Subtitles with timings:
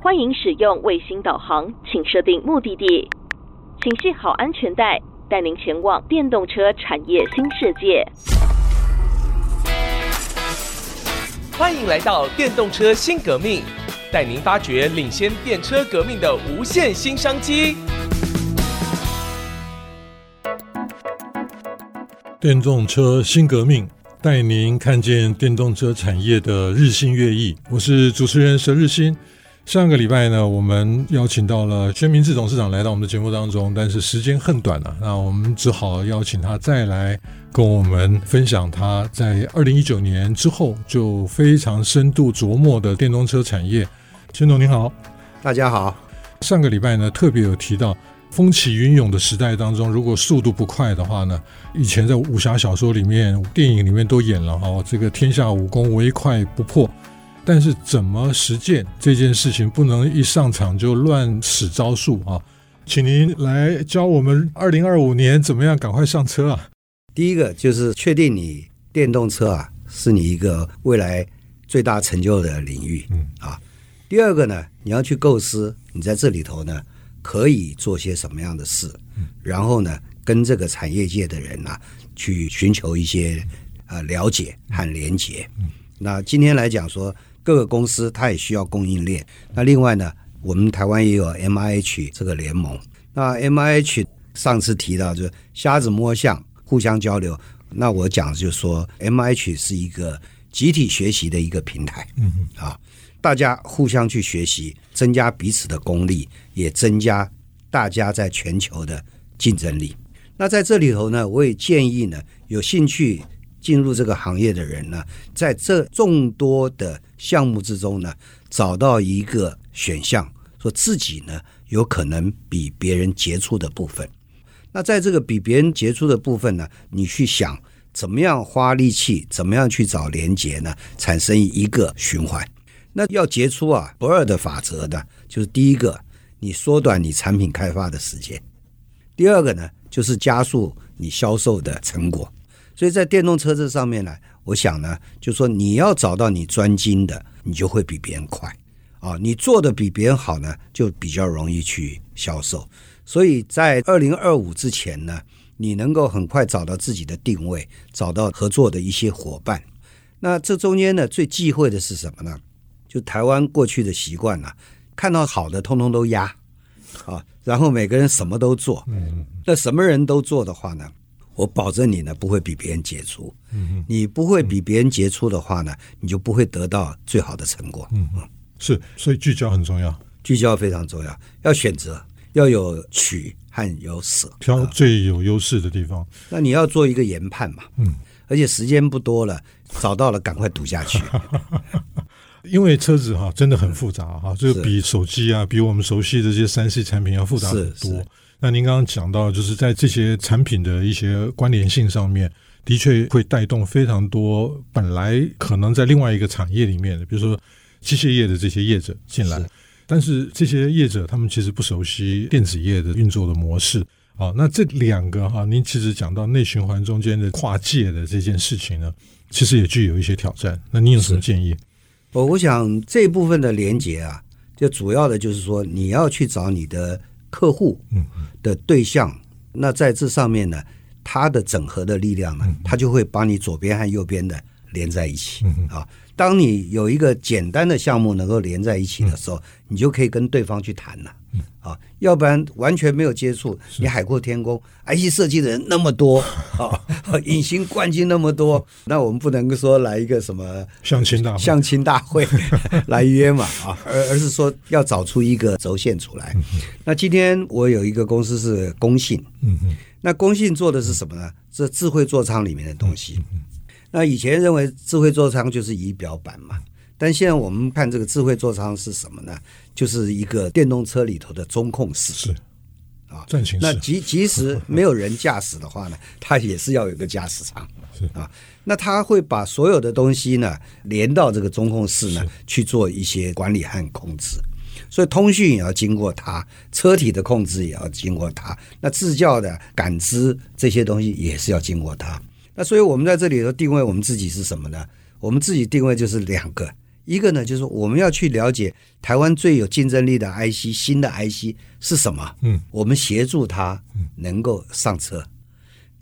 [0.00, 3.10] 欢迎使用卫星导航，请设定目的地，
[3.82, 4.96] 请系好安全带，
[5.28, 8.06] 带您前往电动车产业新世界。
[11.58, 13.60] 欢迎来到电动车新革命，
[14.12, 17.76] 带您发掘领先电车革命的无限新商机。
[22.38, 23.88] 电动车新革命，
[24.22, 27.56] 带您看见电动车产业的日新月异。
[27.68, 29.16] 我是主持人佘日新。
[29.68, 37.20] 上个礼拜呢，我们邀请到了宣明智董事长来到我们的节目当中，但是时间很短了，那我们只好邀请他再来
[37.52, 43.86] 跟我们分享他在二零一九年之后就非常深度琢磨的电动车产业。
[44.32, 44.90] 宣总您好，
[45.42, 45.94] 大家好。
[46.40, 47.94] 上个礼拜呢，特别有提到
[48.30, 51.38] 风起云涌的时代当中，如果速度不快的话呢，
[51.74, 56.88] 以前在武侠小说里面、电影里面都演了哈，这个天下武功唯快不破。
[57.48, 62.38] 但是怎么实践这件事情，不能一上场就乱使招数啊！
[62.84, 66.68] 请您来教我们，二零二五年怎么样赶快上车啊？
[67.14, 71.26] 第一个就是确定你电动车啊是你一个未来
[71.66, 73.58] 最大成就的领域，嗯啊。
[74.10, 76.82] 第二个呢，你要去构思你在这里头呢
[77.22, 78.92] 可以做些什么样的事，
[79.42, 81.80] 然后呢跟这个产业界的人啊
[82.14, 83.42] 去寻求一些
[83.86, 85.48] 呃了解和连结。
[85.98, 87.16] 那今天来讲说。
[87.48, 89.24] 各个公司它也需要供应链。
[89.54, 92.78] 那另外呢，我们台湾也有 MIH 这个联盟。
[93.14, 94.04] 那 MIH
[94.34, 97.34] 上次提到就是瞎子摸象，互相交流。
[97.70, 100.20] 那我讲就是说，MIH 是一个
[100.52, 102.06] 集体学习的一个平台。
[102.16, 102.48] 嗯嗯。
[102.62, 102.78] 啊，
[103.22, 107.32] 大家互相去学习，增加彼此的功力，也增加
[107.70, 109.02] 大家在全球的
[109.38, 109.96] 竞争力。
[110.36, 113.22] 那在这里头呢，我也建议呢，有兴趣。
[113.60, 115.02] 进入这个行业的人呢，
[115.34, 118.14] 在这众多的项目之中呢，
[118.48, 124.08] 找到一个选项，说自己呢有可能比别人杰出的部分。
[124.72, 127.58] 那在这个比别人杰出的部分呢，你去想
[127.92, 132.46] 怎么样花力气，怎么样去找连接呢，产生一个循环。
[132.92, 135.98] 那要杰出啊，不二的法则呢，就是第一个，
[136.38, 138.38] 你缩短你产品开发的时间；
[139.16, 142.32] 第二个呢，就是加速你销售的成果。
[142.78, 148.48] 所以在电动车这上面呢，我想呢，就是说你要找到你专精的，你就会比别人快
[149.00, 149.18] 啊。
[149.20, 152.64] 你做的比别人好呢，就比较容易去销售。
[153.04, 155.20] 所以在二零二五之前呢，
[155.56, 159.60] 你能够很快找到自己的定位，找到合作的一些伙伴。
[160.20, 162.38] 那这中间呢，最忌讳的是什么呢？
[162.86, 164.56] 就台湾过去的习惯啊，
[164.94, 166.32] 看到好的通通都压
[167.06, 168.86] 啊，然后每个人什么都做。
[169.44, 170.88] 那什么人都做的话呢？
[171.38, 177.86] 我保证你呢不会比别人杰出，嗯，你不会比别人杰出的话呢，你就不会得到最好的成果。
[177.92, 178.28] 嗯嗯，
[178.58, 186.04] 是，所以聚焦很重要，聚焦非常重要，要选择，要有取和有舍，挑最有优势的地方。
[186.28, 187.94] 那你要做一个研判嘛，嗯，
[188.26, 189.40] 而且时间不多了，
[189.80, 191.00] 找到了赶快赌下去。
[192.42, 198.04] 因为车子哈真的很复杂哈，这个比手机啊，比我们熟悉的这些三 C 产品要复杂很多。
[198.40, 202.30] 那您刚刚讲到，就是在这些产品的一些关联性上面，
[202.64, 207.36] 的确会带动非常多本来可能在另外一个产业里面的，比如说
[207.80, 209.44] 机械业的这些业者进来，
[209.88, 213.84] 但是这些业者他们其实不熟悉电子业的运作的模式
[214.14, 214.32] 啊。
[214.36, 218.94] 那这两个哈，您其实讲到内循环中间的跨界的这件事情呢，
[219.30, 220.56] 其实也具有一些挑战。
[220.70, 221.56] 那您有什么建议？
[222.12, 224.22] 我我想这部分的连接啊，
[224.56, 227.00] 就主要的就是说你要去找你的。
[227.30, 227.80] 客户
[228.42, 229.14] 的对象，
[229.52, 230.62] 那在这上面呢，
[231.02, 235.86] 它的整合的力量呢，它就会把你左边和右边的连在一起啊。
[236.16, 241.12] 当你有一个简单的项目能够连在一起的时候，你就可以跟对方去谈了。
[241.32, 246.18] 嗯，啊，要不然完全没有接触，你海阔天空，IC 设计的人那么多
[246.58, 246.74] 啊，
[247.24, 252.26] 隐形冠军那么多，那我们不能说来一个什么相亲大相亲大会
[252.88, 256.34] 来约嘛啊，而而是说要找出一个轴线出来。
[256.82, 261.30] 那今天我有一个公司是工信，嗯嗯，那工信做的是什么呢？
[261.52, 263.20] 是智慧座舱里面的东西。
[263.90, 266.58] 那以前认为智慧座舱就是仪表板嘛。
[267.00, 269.38] 但现在我们看这个智慧座舱是什么呢？
[269.72, 272.32] 就是一个电动车里头的中控室，是
[273.06, 273.24] 啊，
[273.60, 278.28] 那即即使没有人驾驶的话呢，它也是要有个驾驶舱，是啊。
[278.64, 284.36] 那它会把所有的东西呢连到这个中控室呢去做一些管理和控制，
[284.90, 292.20] 所以通讯也要经过它，车体的控制也要经过它，那自教的感知这些东西也是要经过它。
[292.58, 294.84] 那所以我们在这里头定位我们自己是什么呢？
[295.20, 296.68] 我们自己定位就是两个。
[297.04, 302.34] 一个呢，就是我们要去了解台湾最有竞争力的 IC 新的 IC 是什么？
[302.42, 303.80] 嗯，我们协助他
[304.16, 305.24] 能够上车。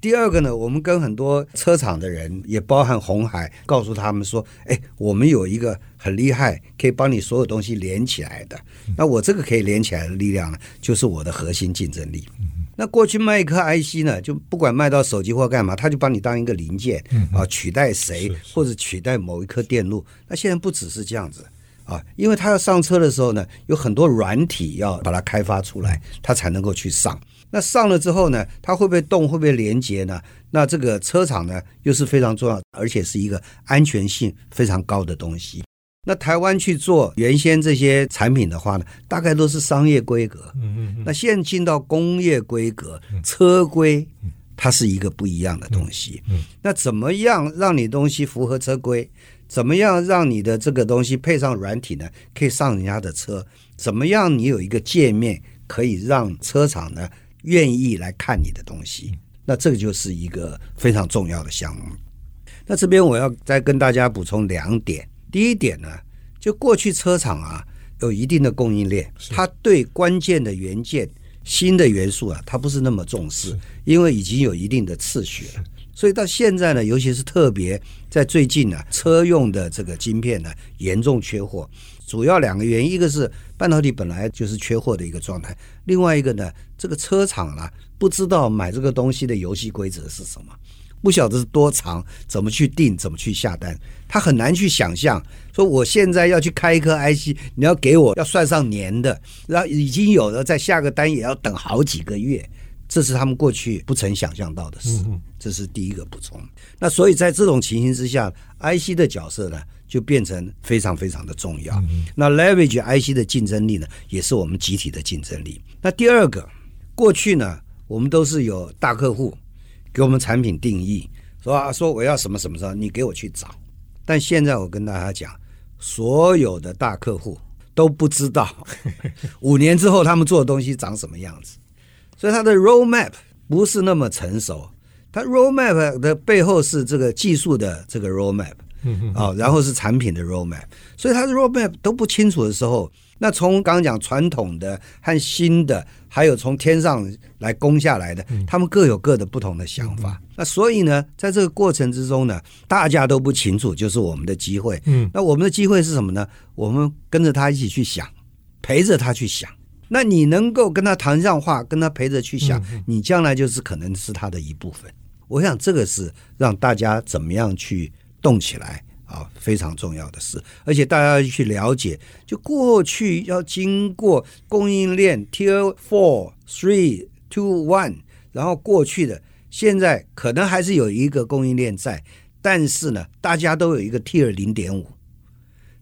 [0.01, 8.59] 第二个呢，我们跟很多车厂的人，也包含红海，告诉他们说：“哎，我们有一个很厉害，可以帮你所有东西连起来的。
[8.97, 12.25] 那我这个可以连起来的力量呢，就是我的核心竞争力。
[12.77, 17.03] 那过去卖一颗 IC 呢，就不管卖到手机或干嘛，他就把你当一个零件
[17.33, 20.05] 啊，取代谁或者取代某一颗电路。
[20.29, 21.47] 那现在不只是这样子
[21.85, 27.19] 啊，因为他要上车的时候呢，有很多软体要把它开发出来，它才能够去上。”
[27.49, 29.27] 那上了之后呢，它会不会动？
[29.27, 30.21] 会不会连接呢？
[30.51, 35.63] 那这个车厂呢，又是非常重要，而且是一个安全性非常高的东西。
[36.09, 40.53] 那台湾去做原先这些产品的话呢，大概都是商业规格。
[40.55, 41.03] 嗯嗯嗯。
[41.05, 44.07] 那现在进到工业规格，车规，
[44.57, 46.23] 它是一个不一样的东西。
[46.31, 46.39] 嗯。
[46.63, 49.11] 那怎么样让你东西符合车规？
[49.49, 52.09] 怎么样让你的这个东西配上软体呢？
[52.33, 53.45] 可以上人家的车？
[53.77, 57.09] 怎么样你有一个界面可以让车厂呢？
[57.43, 59.13] 愿意来看你的东西，
[59.45, 61.83] 那这个就是一个非常重要的项目。
[62.65, 65.09] 那这边我要再跟大家补充两点。
[65.31, 65.89] 第一点呢，
[66.39, 67.65] 就过去车厂啊
[68.01, 71.09] 有一定的供应链，它对关键的元件、
[71.45, 75.65] 新的元素啊，它不是那么重视，因为已经有一定的次序了。
[75.95, 77.81] 所以到现在呢，尤其是特别
[78.11, 81.69] 在最近呢，车用的这个晶片呢严重缺货。
[82.07, 85.57] 主要两个原因，一个是半导体本来就是缺货的一个状态，
[85.87, 90.53] 另外一个呢，这个车厂啊不知道买这个东西的游戏规则是什么，
[91.03, 93.77] 不晓得是多长，怎么去定，怎么去下单，
[94.09, 95.23] 他很难去想象。
[95.53, 102.49] 说我现在要去开一颗 IC，你要给我要算上年的，然后已经有了，再下个单也要等好几个月，
[102.89, 105.03] 这是他们过去不曾想象到的事。
[105.39, 106.41] 这是第一个补充。
[106.79, 109.61] 那所以在这种情形之下，IC 的角色呢？
[109.89, 111.81] 就变成非常非常的重要。
[112.17, 115.63] 那 leverage IC 的竞争力呢，也是我们集体的竞争力。
[115.81, 116.45] 那第二个，
[116.97, 119.33] 过去呢，我们都是有大客户
[119.93, 121.09] 给我们产品定义，
[121.41, 123.49] 说啊，说我要什么什么时候，你给我去找。
[124.07, 125.31] 但现在我跟大家讲，
[125.79, 127.37] 所有的大客户
[127.75, 128.49] 都不知道
[129.41, 131.59] 五年之后他们做的东西长什么样子，
[132.17, 133.13] 所以他的 roadmap
[133.49, 134.67] 不是那么成熟。
[135.13, 138.55] 他 roadmap 的背后是这个技术的这个 roadmap。
[138.89, 140.63] 嗯啊，然后是产品的 roadmap，
[140.97, 150.21] 所以它的 roadmap 都不清楚的时候，那从刚刚讲传统的和新的，还有从天上来攻下来的，他们各有各的不同的想法。
[150.37, 154.81] 那所以呢，在这个过程之中呢，大家都不清楚，就是我们的机会。
[154.87, 156.27] 嗯，那我们的机会是什么呢？
[156.55, 158.07] 我们跟着他一起去想，
[158.63, 159.51] 陪着他去想。
[159.89, 164.91] 那你能够跟他谈上话，跟他陪着去想，你将来就是可能是他的一部分。
[165.29, 167.93] 我想这个是让大家怎么样去。
[168.23, 177.99] 动起来啊，非常重要的事，而且大家要去了解，就过去要经过供应链 Tier Four、Three、Two、One，
[178.33, 182.03] 然后过去的，现在可能还是有一个供应链在，
[182.43, 184.87] 但是呢，大家都有一个 Tier 零点五。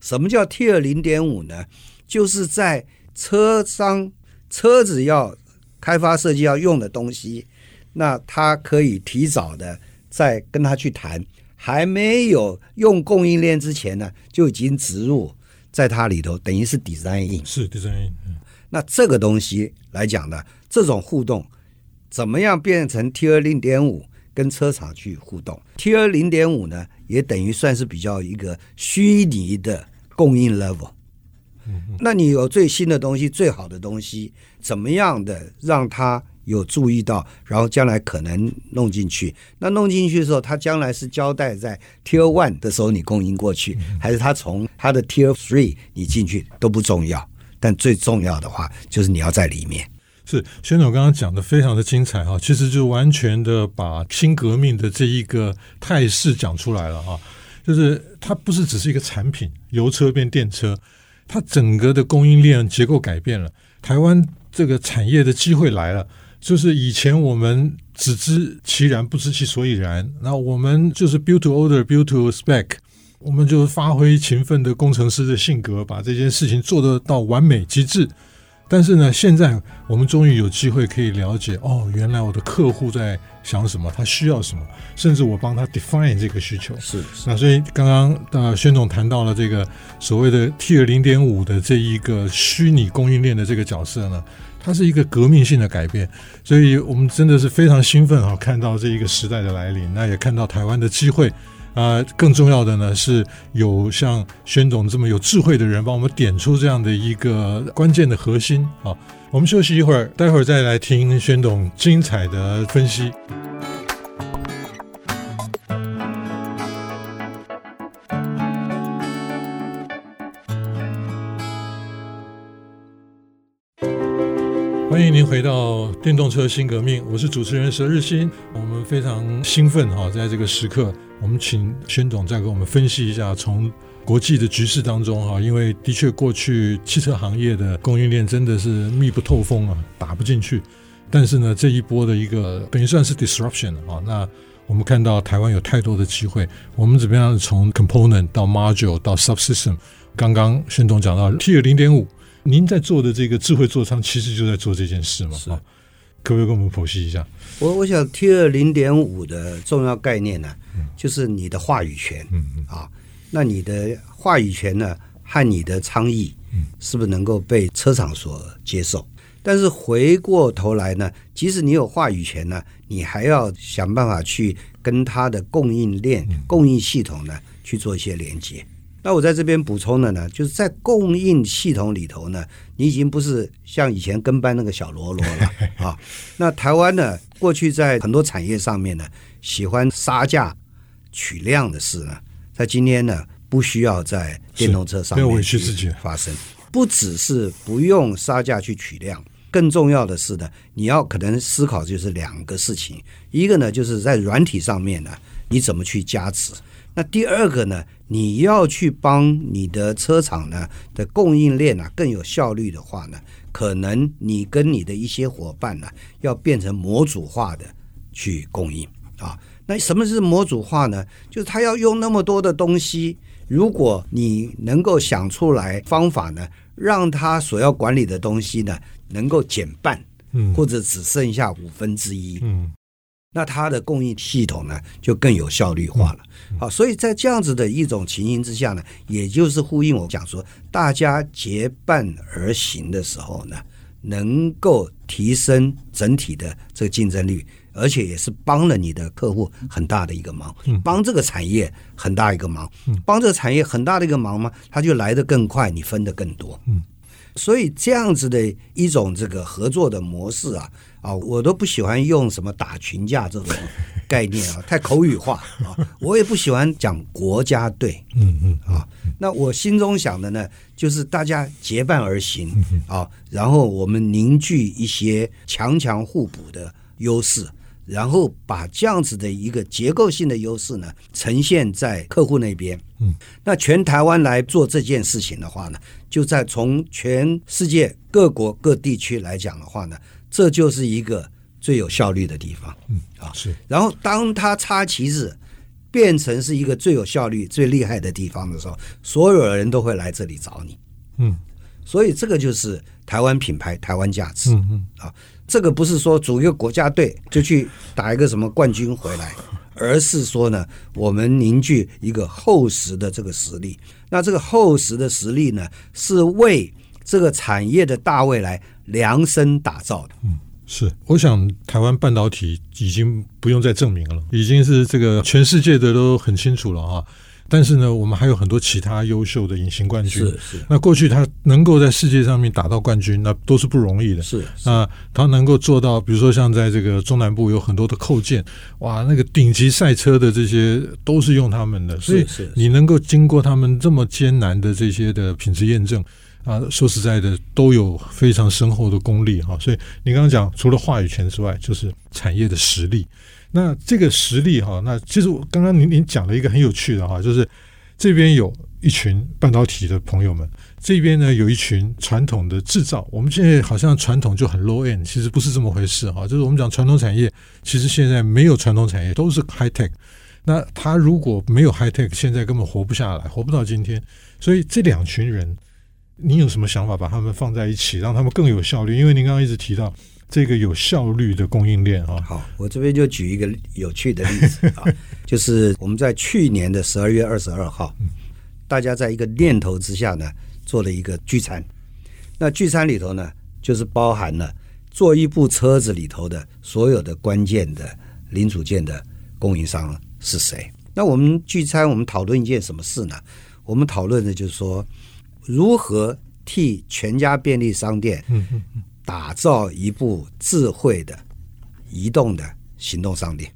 [0.00, 1.64] 什么叫 Tier 零点五呢？
[2.06, 2.84] 就是在
[3.14, 4.12] 车商
[4.50, 5.34] 车子要
[5.80, 7.46] 开发设计要用的东西，
[7.94, 9.80] 那他可以提早的
[10.10, 11.24] 再跟他去谈。
[11.66, 15.34] 还没有用供应链之前呢，就已经植入
[15.72, 18.36] 在它里头，等于是 design in，是 design in。
[18.68, 21.42] 那这个东西来讲呢，这种互动
[22.10, 24.04] 怎么样变成 Tier 零点五
[24.34, 30.90] 跟车厂去互动？Tier 零点五呢，也等于算是比较一个虚拟的供应 level。
[31.98, 36.22] 那你有最新的东西、最好的东西，怎么样的让它？
[36.44, 39.34] 有注意到，然后将来可能弄进去。
[39.58, 47.28] 那弄进去的时候，他将来是交代在 Tier One 的时候你供应过去，还是他从他的 Tier Three 你进去都不重要。
[47.58, 49.88] 但最重要的话，就是你要在里面。
[50.26, 57.18] 是，宣总刚刚讲的非常的精彩哈，其实就完全的把新革命的这一个态势讲出来了哈。
[57.66, 60.78] 就是它不是只是一个产品，油车变电车，
[61.26, 66.06] 它整个的供应链结构改变了，台湾这个产业的机会来了。
[66.44, 70.06] 就是以前我们只知其然，不知其所以然。
[70.20, 72.66] 那我们就是 build to order，build to spec，
[73.18, 78.06] 我们就发挥勤奋的工程师的性格，把这件事情做得到完美极致。
[78.68, 84.62] 但是呢，现在我们终于有机会可以了解，哦，原来我的客户在想什么，他需要什么，
[84.96, 86.74] 甚至我帮他 define 这个需求。
[86.78, 87.24] 是，是。
[87.26, 89.66] 那所以刚刚呃，宣总谈到了这个
[89.98, 94.22] 所谓的 Tier 零点五的这一个虚拟供应链的这个角色呢。
[94.64, 96.08] 它是一个革命性的改变，
[96.42, 98.34] 所以我们真的是非常兴奋啊！
[98.36, 101.30] 看到这一个时代的来临，那也看到台湾的机会，
[101.74, 108.96] 啊、更重要的呢是有像宣总这么有智慧的人帮我们点出这样的一个关键的核心啊。
[109.30, 113.12] 我们休息一会儿，待会儿再来听宣总精彩的分析。
[124.94, 128.30] 欢迎您回到电动车新革命，我是主持人佘日新。
[128.52, 133.68] 我们非常兴奋哈，在这个时刻，我们请宣总再给我们分析一下，从
[134.04, 140.62] 国际的局势当中哈，因为的确过去汽车行业的供应链真的是密不透风啊，打不进去。
[141.10, 144.28] 但是呢，这一波的一个等于算是 disruption 啊，那
[144.68, 149.76] 我们看到台湾有太多的机会，我们怎么样从 component 到 module 到 subsystem？
[150.14, 152.06] 刚刚宣总讲到 Tier 零点五。
[152.46, 155.36] 您在做的这个智慧座舱，其实就在做这件事嘛？
[155.48, 155.60] 啊，
[156.22, 157.26] 可不可以跟我们剖析一下？
[157.58, 162.26] 我我想 Tier 零点五的重要概念呢，嗯、就是你的话语权。
[162.30, 162.88] 嗯嗯啊，
[163.30, 166.34] 那你的话语权呢，和你的倡议，
[166.80, 169.00] 是不是能够被车厂所接受？
[169.00, 178.64] 嗯、但是回过头来呢，即使你有话语权呢，你还要想办法去跟它的供应链、嗯、供应系统呢去做一些连接。
[179.04, 182.42] 那我在这边补充的呢，就是在供应系统里头呢，
[182.76, 185.94] 你已经不是像以前跟班那个小喽啰了 啊。
[186.38, 189.06] 那台湾呢，过去在很多产业上面呢，
[189.42, 190.56] 喜欢杀价
[191.12, 192.16] 取量的事呢，
[192.54, 195.58] 在今天呢，不需要在电动车上面去
[196.02, 196.34] 发生。
[196.72, 205.10] 不只是不用杀价去取量，更重要的是呢，你要可能思考就是两个事情，一个呢，就是在软体上面呢，
[205.50, 206.54] 你怎么去加持。
[206.96, 213.18] 那第二个呢，你要去帮你的车厂呢的供应链啊更有效率的话呢，
[213.50, 215.88] 可能你跟你的一些伙伴呢
[216.20, 217.64] 要变成模组化的
[218.12, 218.86] 去供应
[219.18, 219.36] 啊。
[219.66, 221.04] 那什么是模组化呢？
[221.30, 226.46] 就是他要用那么多的东西，如果你能够想出来方法呢，
[226.76, 230.00] 让他所要管理的东西呢能够减半，
[230.32, 232.70] 嗯，或者只剩下五分之一，嗯。
[233.34, 236.18] 那它的供应系统呢，就更有效率化了。
[236.56, 243.56] 好，所以在这样子的一种情形之下呢，也就是呼应我讲说，大家结伴而行的时候呢，
[244.00, 252.70] 能够提升整体的这个竞争力，而且也是帮了你的客户很大的一个忙，帮这个产业很大一个忙，
[253.04, 256.60] 帮这个产业很大的一个忙嘛，它就来得更快，你分得更多。
[257.34, 260.70] 所以这样子的一种这个合作的模式啊。
[261.04, 263.54] 啊，我都不喜欢用什么打群架这种
[264.08, 265.76] 概念啊，太口语化啊。
[266.00, 268.88] 我也不喜欢讲国家队，嗯嗯啊。
[269.18, 272.50] 那我心中想的呢，就是大家结伴而行
[272.88, 277.46] 啊，然后我们凝聚一些强强互补的优势，
[277.84, 282.80] 然后把这样子的一个结构性的优势呢，呈现在客户那边。
[283.00, 289.98] 嗯，那全台湾来做这件事情的话呢，就在从全世界各国各地区来讲的话呢。
[290.34, 293.54] 这就是一个最有效率的地方，嗯啊是。
[293.68, 295.38] 然后当他插旗子
[295.92, 300.76] 变成是一个最有效率、最厉害的地方的时候，所有人都会来这里找你，
[301.18, 301.36] 嗯。
[301.84, 305.14] 所以这个就是台湾品牌、台湾价值，嗯嗯啊。
[305.46, 309.36] 这个不是说组一个国家队就去打一个什么冠军回来，
[309.76, 313.78] 而是说呢，我们凝聚一个厚实的这个实力。
[314.10, 320.14] 那这个厚实的实力呢，是为这个产业的大未来量身打造的。
[320.24, 327.04] 嗯，是，我想台湾半导体已经不用再证明了，已经是这个全世界的都很清楚了啊。
[327.46, 330.24] 但是呢，我们还有很多其他优秀的隐形冠军。
[330.24, 330.64] 是是。
[330.66, 334.22] 那过去他能够在世界上面打到冠军，那都是不容易的。
[334.22, 334.42] 是。
[334.64, 338.42] 啊，他能够做到，比如说像在这个中南部有很多的扣件，
[338.78, 342.00] 哇，那个顶级赛车的这些都是用他们的。
[342.00, 346.02] 所以你能够经过他们这么艰难的这些的品质验证。
[346.44, 349.58] 啊，说实在的，都有非常深厚的功力哈。
[349.58, 353.06] 所以你刚刚讲，除了话语权之外，就是产业的实力。
[353.50, 357.48] 那这个实力哈，那其实我刚刚您您讲了一个很有趣的哈，就是
[357.96, 360.46] 这边有一群半导体的朋友们，
[360.78, 363.08] 这边呢有一群传统的制造。
[363.10, 366.28] 我们现在好像传统就很 low end，其实不是这么回事哈。
[366.28, 367.32] 就是我们讲传统产业，
[367.62, 369.90] 其实现在没有传统产业，都是 high tech。
[370.44, 374.02] 那他如果没有 high tech，现在根本活不下来，活不到今天。
[374.40, 375.56] 所以这两群人。
[376.16, 378.96] 你有什么想法把它们放在一起，让他们更有效率？
[378.96, 379.92] 因为您刚刚一直提到
[380.28, 382.20] 这个有效率的供应链啊。
[382.22, 384.84] 好，我这边就举一个有趣的例子啊，
[385.26, 387.94] 就是我们在去年的十二月二十二号，
[388.68, 390.30] 大家在一个念头之下呢，
[390.64, 391.62] 做了一个聚餐。
[392.38, 393.30] 那聚餐里头呢，
[393.60, 394.54] 就是包含了
[394.90, 397.96] 做一部车子里头的所有的关键的
[398.30, 399.04] 零组件的
[399.38, 403.16] 供应商是谁那我们聚餐，我们讨论一件什么事呢？
[403.64, 404.86] 我们讨论的就是说，
[405.46, 408.24] 如何替全家便利商店
[409.04, 411.18] 打造一部智慧的
[411.90, 412.44] 移动的
[412.76, 413.50] 行动商店。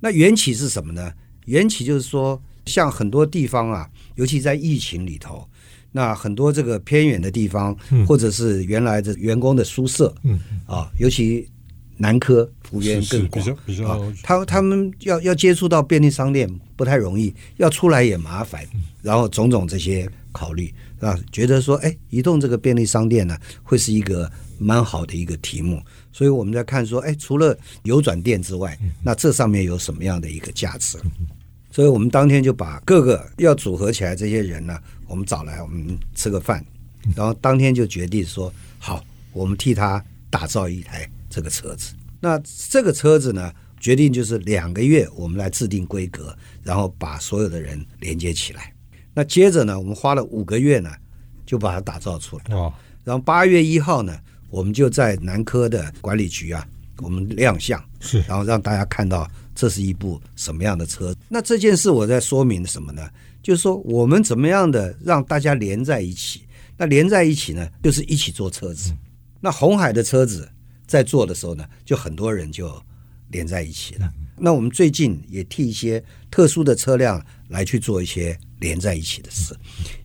[0.00, 1.12] 那缘起是什么呢？
[1.46, 5.48] 缘起就是说，像很多地方啊，尤其在疫情里头，
[5.92, 10.14] 那很多这个偏远的地方，或者是原来的员工的宿舍，
[10.66, 11.48] 啊，尤其。
[11.98, 13.42] 南科幅员更广，
[13.86, 16.46] 啊，他他们要要接触到便利商店
[16.76, 18.62] 不太容易，要出来也麻烦，
[19.00, 20.06] 然后种种这些
[20.36, 30.98] 考虑啊，觉得说，哎，移动这个便利商店呢，会是一个蛮好的一个题目，所以我们在看说，哎，除了有转店之外，那这上面有什么样的一个价值？
[31.70, 36.62] 所以我们当天就把各个要组合起来这些人呢，我们找来，我们吃个饭，
[37.16, 39.02] 然后当天就决定说，好，
[39.32, 41.08] 我们替他打造一台。
[41.28, 42.40] 这个车子，那
[42.70, 48.72] 这个车子呢，决定就是两个月，我们来制定规格，然后把所有的人连接起来。
[49.16, 50.90] 那接着呢，我们花了五个月呢，
[51.46, 52.54] 就把它打造出来。
[52.54, 52.70] 哦，
[53.02, 54.14] 然后八月一号呢，
[54.50, 56.68] 我们就在南科的管理局啊，
[56.98, 61.16] 我们亮相，是，然后让大家看到这是一部什么样的车。
[61.30, 63.08] 那这件事我在说明什么呢？
[63.42, 66.42] 就是说我们怎么样的让大家连在一起？
[66.76, 68.94] 那连在一起呢，就是一起做车子。
[69.40, 70.48] 那红海的车子。
[70.88, 72.80] 在做的时候呢，就很多人就
[73.32, 74.08] 连在一起了。
[74.38, 79.56] 那我们最近也替一些特殊的车辆来去做一些连在一起的事，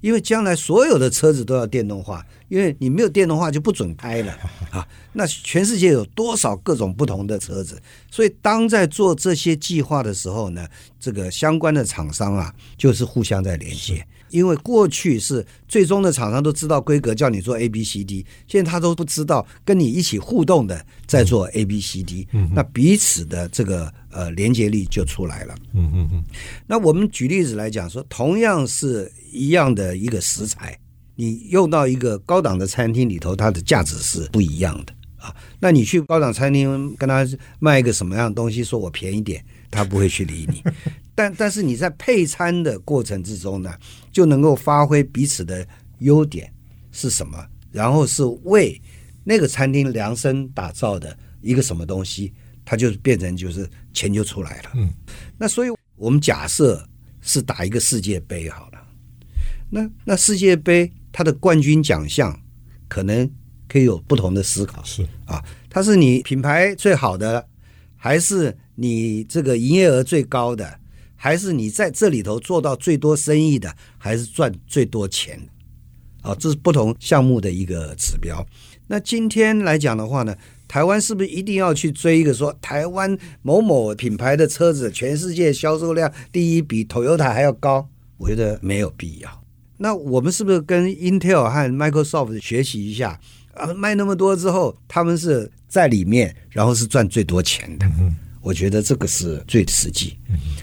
[0.01, 4.37] 因为将来所有的车子都要电动化，因为你没有电动化就不准开了
[4.71, 4.87] 啊。
[5.13, 7.81] 那全世界有多少各种不同的车子？
[8.09, 10.67] 所以当在做这些计划的时候呢，
[10.99, 14.05] 这个相关的厂商啊，就是互相在连接。
[14.31, 25.55] 因为过去是最终的厂商都知道规格，叫你做 A B C D，现在他都不知道，跟你一起互动的在做 A B C D，那彼此的这个呃连接力就出来了。
[25.73, 26.23] 嗯嗯嗯。
[26.65, 30.77] 那我们举例子来讲说，同样是一样的一个食材，
[31.15, 35.35] 你用到一个高档的餐厅里头，它的价值是不一样的啊。
[35.59, 37.27] 那你去高档餐厅跟他
[37.59, 40.63] 卖一个什么样的东西，说我便宜点，他不会去理你。
[41.13, 43.73] 但但是你在配餐的过程之中呢，
[44.11, 45.67] 就能够发挥彼此的
[45.99, 46.51] 优点
[46.91, 48.81] 是什么，然后是为
[49.23, 52.33] 那个餐厅量身打造的一个什么东西，
[52.65, 54.71] 它就变成就是钱就出来了。
[54.75, 54.89] 嗯，
[55.37, 56.83] 那所以我们假设
[57.21, 58.81] 是打一个世界杯好了，
[59.69, 62.39] 那那世界杯它的冠军奖项
[62.87, 63.29] 可能
[63.67, 67.47] 可以有不同的思考，是啊，它是你品牌最好的，
[67.95, 70.80] 还是你这个营业额最高的？
[71.23, 75.39] 还是你在这里头做到最多生意的，还是赚最多钱？
[76.23, 78.43] 啊，这是不同项目的一个指标。
[78.87, 80.35] 那今天来讲的话呢，
[80.67, 87.87] 台湾是不是一定要去追一个说台湾某某品牌的车子全世界销售量第一，比 Toyota 还要高？
[88.17, 89.43] 我觉得没有必要。
[89.77, 93.19] 那我们是不是跟 Intel 和 Microsoft 学习一下？
[93.53, 97.85] 啊，卖那么多之后，他们是在里面，然后是赚最多钱的。
[98.41, 100.17] 我觉得这个是最实际，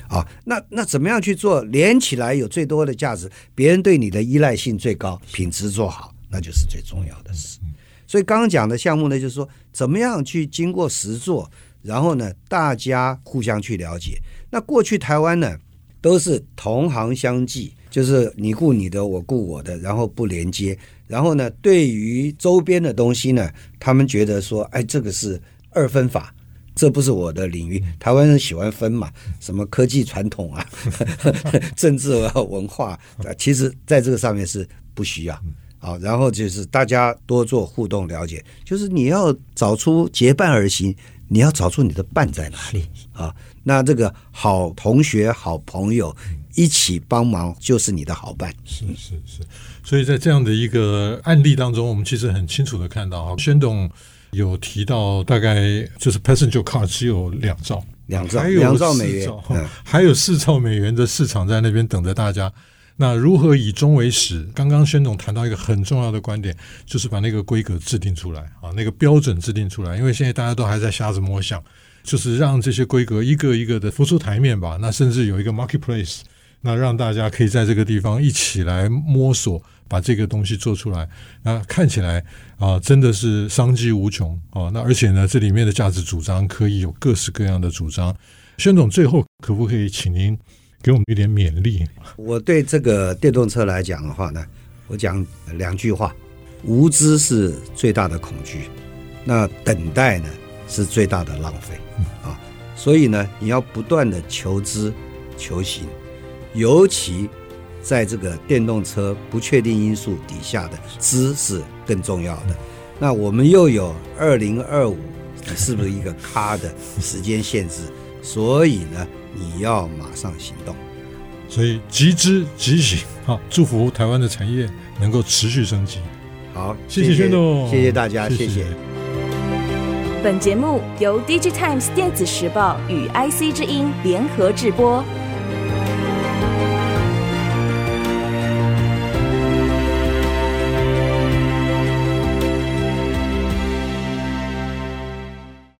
[0.09, 3.31] 啊，那那怎么样去做连起来有最多的价值？
[3.55, 7.59] 别人对你的依赖性最高，品质做好，那就是最重要的事。
[8.07, 11.49] 所以刚刚讲的项目呢，就是说怎么样去经过实做，
[11.83, 14.21] 然后呢，大家互相去了解。
[14.51, 15.57] 那过去台湾呢，
[16.01, 20.77] 都是同行相忌，就是你顾你的，我顾我的，然后不连接。
[21.07, 26.35] 然后呢，对于周边的东西呢，他们觉得说，哎，这个是二分法。
[26.79, 29.11] 这不是我的领域，台湾人喜欢分嘛，
[29.41, 30.65] 什么科技传统啊，
[31.75, 32.13] 政治
[32.49, 35.37] 文化啊，其实在这个上面是不需要
[35.81, 35.99] 好。
[35.99, 40.95] 然后就是大家多做互动了解，就是你要找出结伴而行，
[41.27, 43.35] 你要找出你的伴在哪里啊？
[43.65, 46.15] 那这个好同学、好朋友
[46.55, 48.55] 一起帮忙，就是你的好伴。
[48.65, 49.43] 是是是，
[49.83, 53.91] 所以在这样的一个案例当中，我们其实很清楚的看到啊，宣董。
[54.31, 55.57] 有提到大概
[55.99, 59.31] 就是 passenger car 只有两兆，两兆，两兆美元，
[59.85, 62.53] 还有四兆美元的市场在那边等着大家。
[63.01, 64.45] 那如何以终为始？
[64.53, 69.97] 刚刚宣总谈到一个很重要的观点，就是把那个规格制定出来啊，那个标准制定出来。
[69.97, 71.63] 因为现在大家都还在瞎子摸象，
[72.03, 74.79] 就是让这些规格一个一个的浮出台面吧。
[74.81, 76.23] 那甚至有一个 marketplace，
[76.61, 79.63] 那让大家可以在这个地方一起来摸索。
[79.91, 81.09] 把这个东西做出来，
[81.43, 82.23] 那看起来
[82.59, 84.69] 啊，真的是商机无穷啊！
[84.71, 88.15] 那而且呢，这里面的价值主张可以有各式各样的主张。
[88.59, 90.39] 宣总，最后可不可以请您
[90.83, 91.87] 给我们一点勉励？
[92.17, 94.45] 我对这个电动车来讲的话呢，
[94.89, 96.15] 我讲两句话：
[96.65, 98.69] 无知是最大的恐惧，
[99.25, 100.29] 那等待呢
[100.69, 101.77] 是最大的浪费
[102.23, 102.39] 啊！
[102.77, 104.93] 所以呢，你要不断的求知，
[105.39, 105.87] 求行，
[106.59, 107.31] 尤其
[107.81, 112.57] 在这个电动车不确定因素底下的知是更重要的。
[112.99, 114.99] 那我们又有二零二五，
[115.49, 117.83] 你是不是一个咖的时间限制？
[118.21, 120.75] 所以呢，你要马上行动。
[121.49, 124.69] 所以即知即行，好，祝福台湾的产业
[125.01, 125.99] 能够持续升级。
[126.53, 128.47] 好，谢谢宣总，谢谢大家，谢谢。
[128.49, 128.67] 谢谢
[130.25, 135.05] 本节目由 DigiTimes 电子时报与 IC 之音联合制播。